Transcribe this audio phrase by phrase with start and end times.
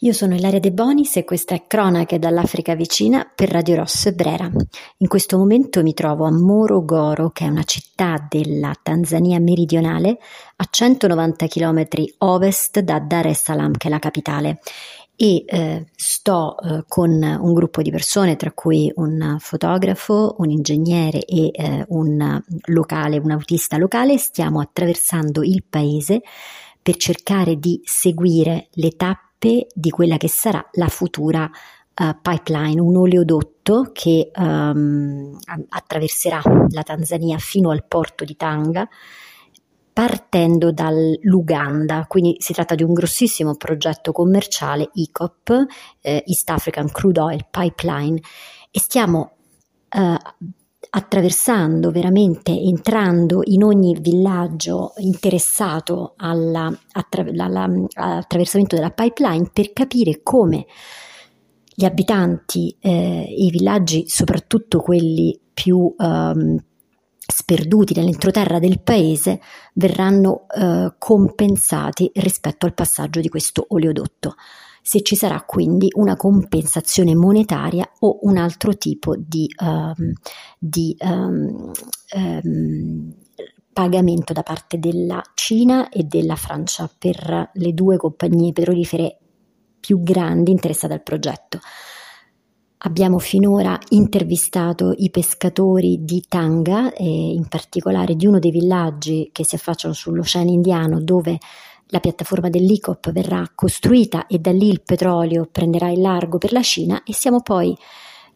[0.00, 4.12] Io sono Ilaria De Bonis e questa è Cronache dall'Africa vicina per Radio Rosso e
[4.12, 4.50] Brera.
[4.98, 10.18] In questo momento mi trovo a Morogoro, che è una città della Tanzania meridionale,
[10.56, 11.86] a 190 km
[12.18, 14.58] ovest da Dar es Salaam, che è la capitale.
[15.16, 21.24] E eh, sto eh, con un gruppo di persone, tra cui un fotografo, un ingegnere
[21.24, 26.20] e eh, un locale, un autista locale, stiamo attraversando il paese
[26.82, 32.80] per cercare di seguire le tappe tappe di quella che sarà la futura uh, pipeline,
[32.80, 38.88] un oleodotto che um, attraverserà la Tanzania fino al porto di Tanga
[39.92, 45.66] partendo dall'Uganda, quindi si tratta di un grossissimo progetto commerciale ICOP,
[46.02, 48.20] eh, East African Crude Oil Pipeline,
[48.70, 49.36] e stiamo
[49.88, 50.18] eh,
[50.96, 60.22] attraversando veramente, entrando in ogni villaggio interessato alla, attra- alla, all'attraversamento della pipeline per capire
[60.22, 60.64] come
[61.74, 66.64] gli abitanti eh, i villaggi, soprattutto quelli più ehm,
[67.18, 69.40] sperduti nell'entroterra del paese,
[69.74, 74.34] verranno eh, compensati rispetto al passaggio di questo oleodotto
[74.86, 80.12] se ci sarà quindi una compensazione monetaria o un altro tipo di, um,
[80.60, 81.72] di um,
[82.14, 83.14] um,
[83.72, 89.18] pagamento da parte della Cina e della Francia per le due compagnie petrolifere
[89.80, 91.58] più grandi interessate al progetto.
[92.78, 99.44] Abbiamo finora intervistato i pescatori di Tanga e in particolare di uno dei villaggi che
[99.44, 101.38] si affacciano sull'Oceano Indiano dove
[101.88, 106.62] la piattaforma dell'ICOP verrà costruita e da lì il petrolio prenderà il largo per la
[106.62, 107.76] Cina e siamo poi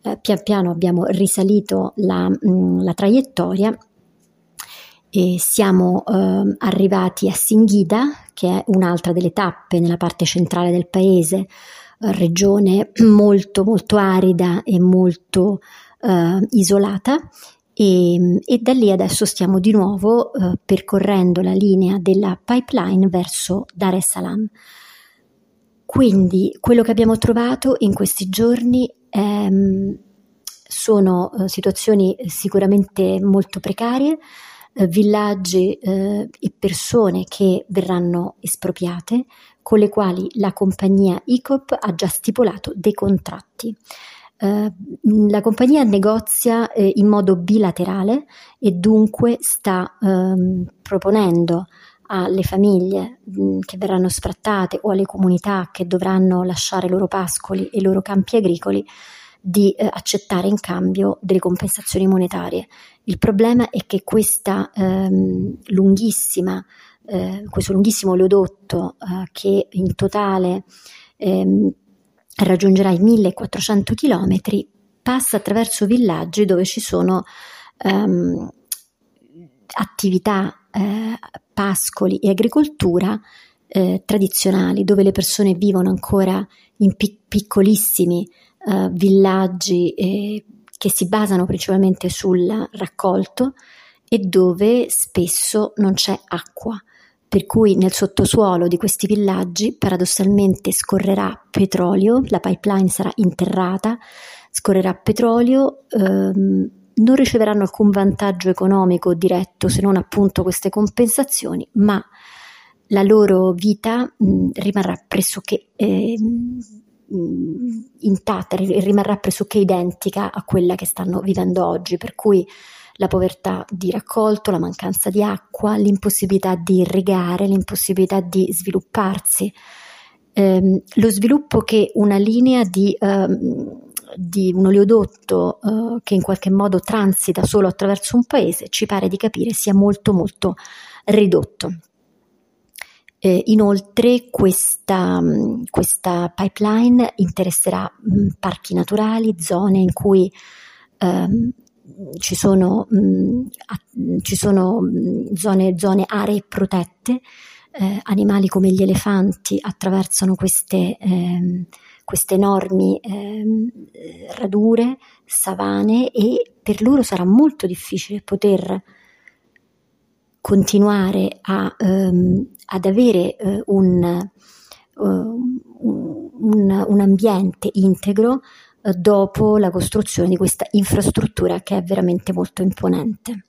[0.02, 3.76] eh, pian piano abbiamo risalito la, mh, mm, la traiettoria
[5.10, 10.88] e siamo eh, arrivati a Singhida, che è un'altra delle tappe nella parte centrale del
[10.88, 11.46] paese, eh,
[12.12, 15.58] regione molto molto arida e molto
[16.00, 17.18] eh, isolata
[17.80, 23.64] e, e, da lì adesso stiamo di nuovo eh, percorrendo la linea della pipeline verso
[23.74, 24.46] Dar es Salaam.
[25.86, 29.98] Quindi quello che abbiamo trovato in questi giorni ehm,
[30.42, 34.18] sono eh, situazioni sicuramente molto precarie,
[34.74, 39.24] eh, villaggi eh, e persone che verranno espropriate,
[39.62, 43.74] con le quali la compagnia ICOP ha già stipulato dei contratti.
[44.42, 44.72] Eh,
[45.28, 48.24] la compagnia negozia eh, in modo bilaterale
[48.58, 51.66] e dunque sta ehm, proponendo
[52.06, 57.66] alle famiglie mh, che verranno sfrattate o alle comunità che dovranno lasciare i loro pascoli
[57.66, 58.82] e i loro campi agricoli
[59.38, 62.66] di eh, accettare in cambio delle compensazioni monetarie.
[63.04, 66.64] Il problema è che questa ehm, lunghissima,
[67.04, 70.64] eh, questo lunghissimo oleodotto eh, che in totale
[71.16, 71.72] ehm,
[72.46, 74.36] raggiungerà i 1400 km,
[75.02, 77.24] passa attraverso villaggi dove ci sono
[77.84, 78.50] um,
[79.74, 81.18] attività, eh,
[81.52, 83.20] pascoli e agricoltura
[83.66, 86.46] eh, tradizionali, dove le persone vivono ancora
[86.78, 88.28] in pic- piccolissimi
[88.66, 90.44] eh, villaggi eh,
[90.76, 93.54] che si basano principalmente sul raccolto
[94.08, 96.82] e dove spesso non c'è acqua
[97.30, 103.96] per cui nel sottosuolo di questi villaggi paradossalmente scorrerà petrolio, la pipeline sarà interrata,
[104.50, 112.04] scorrerà petrolio, ehm, non riceveranno alcun vantaggio economico diretto se non appunto queste compensazioni, ma
[112.88, 116.16] la loro vita mh, rimarrà pressoché eh,
[118.00, 122.44] intatta, rimarrà pressoché identica a quella che stanno vivendo oggi, per cui
[123.00, 129.50] la povertà di raccolto, la mancanza di acqua, l'impossibilità di irrigare, l'impossibilità di svilupparsi.
[130.32, 133.26] Eh, lo sviluppo che una linea di, eh,
[134.14, 139.08] di un oleodotto eh, che in qualche modo transita solo attraverso un paese ci pare
[139.08, 140.54] di capire sia molto molto
[141.06, 141.72] ridotto.
[143.18, 145.20] Eh, inoltre questa,
[145.70, 150.30] questa, pipeline interesserà mh, parchi naturali, zone in cui
[150.98, 151.50] ehm,
[152.18, 154.80] ci sono, mh, mm, ci sono
[155.34, 157.20] zone, zone, aree protette,
[157.72, 161.66] eh, animali come gli elefanti attraversano queste, eh,
[162.04, 168.82] queste enormi eh, radure, savane e per loro sarà molto difficile poter
[170.40, 174.30] continuare a, um, ad avere uh, un,
[174.94, 178.40] uh, un, un, ambiente integro
[178.82, 183.44] eh, dopo la costruzione di questa infrastruttura che è veramente molto imponente.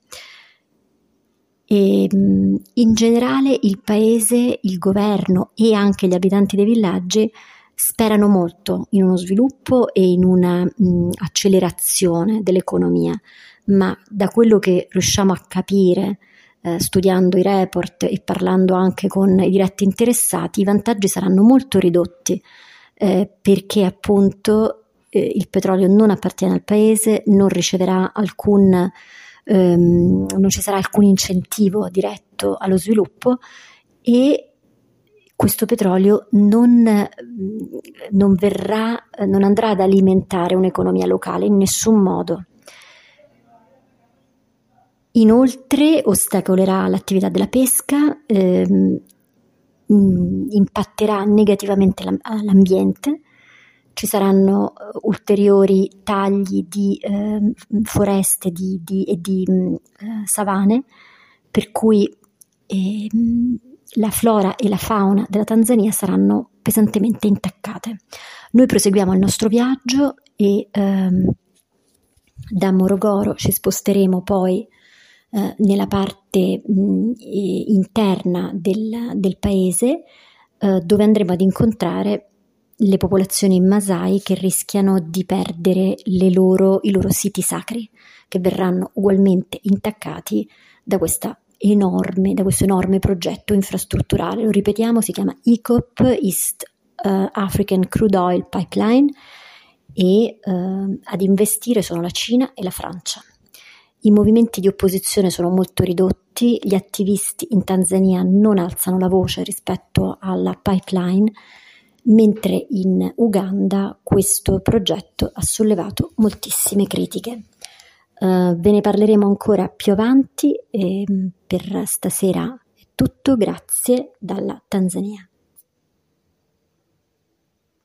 [1.64, 7.30] E, in generale il paese, il governo e anche gli abitanti dei villaggi
[7.74, 13.18] sperano molto in uno sviluppo e in una mh, accelerazione dell'economia,
[13.66, 16.18] ma da quello che riusciamo a capire
[16.60, 21.78] eh, studiando i report e parlando anche con i diretti interessati, i vantaggi saranno molto
[21.78, 22.40] ridotti
[22.94, 24.81] eh, perché appunto
[25.14, 28.90] eh, il petrolio non appartiene al paese, non riceverà alcun,
[29.44, 33.36] ehm, non ci sarà alcun incentivo diretto allo sviluppo
[34.00, 34.52] e
[35.36, 37.08] questo petrolio non,
[38.10, 42.44] non, verrà, non andrà ad alimentare un'economia locale in nessun modo.
[45.12, 48.98] Inoltre ostacolerà l'attività della pesca, ehm,
[49.88, 53.20] impatterà negativamente l'ambiente,
[53.92, 57.52] ci saranno uh, ulteriori tagli di eh,
[57.82, 60.84] foreste di, di, e di uh, savane,
[61.50, 62.08] per cui
[62.66, 63.08] eh,
[63.96, 67.98] la flora e la fauna della Tanzania saranno pesantemente intaccate.
[68.52, 71.30] Noi proseguiamo il nostro viaggio e ehm,
[72.48, 74.66] da Morogoro ci sposteremo poi
[75.30, 80.04] eh, nella parte mh, interna del, del paese
[80.58, 82.31] eh, dove andremo ad incontrare
[82.84, 85.94] le popolazioni Masai che rischiano di perdere
[86.32, 87.88] loro, i loro siti sacri,
[88.26, 90.48] che verranno ugualmente intaccati
[90.82, 90.98] da,
[91.58, 94.42] enorme, da questo enorme progetto infrastrutturale.
[94.42, 96.72] Lo ripetiamo, si chiama ECOP, East
[97.04, 99.12] uh, African Crude Oil Pipeline,
[99.94, 103.22] e uh, ad investire sono la Cina e la Francia.
[104.00, 109.44] I movimenti di opposizione sono molto ridotti, gli attivisti in Tanzania non alzano la voce
[109.44, 111.30] rispetto alla pipeline,
[112.04, 117.42] mentre in Uganda questo progetto ha sollevato moltissime critiche.
[118.18, 121.04] Uh, ve ne parleremo ancora più avanti e
[121.46, 125.26] per stasera è tutto, grazie dalla Tanzania.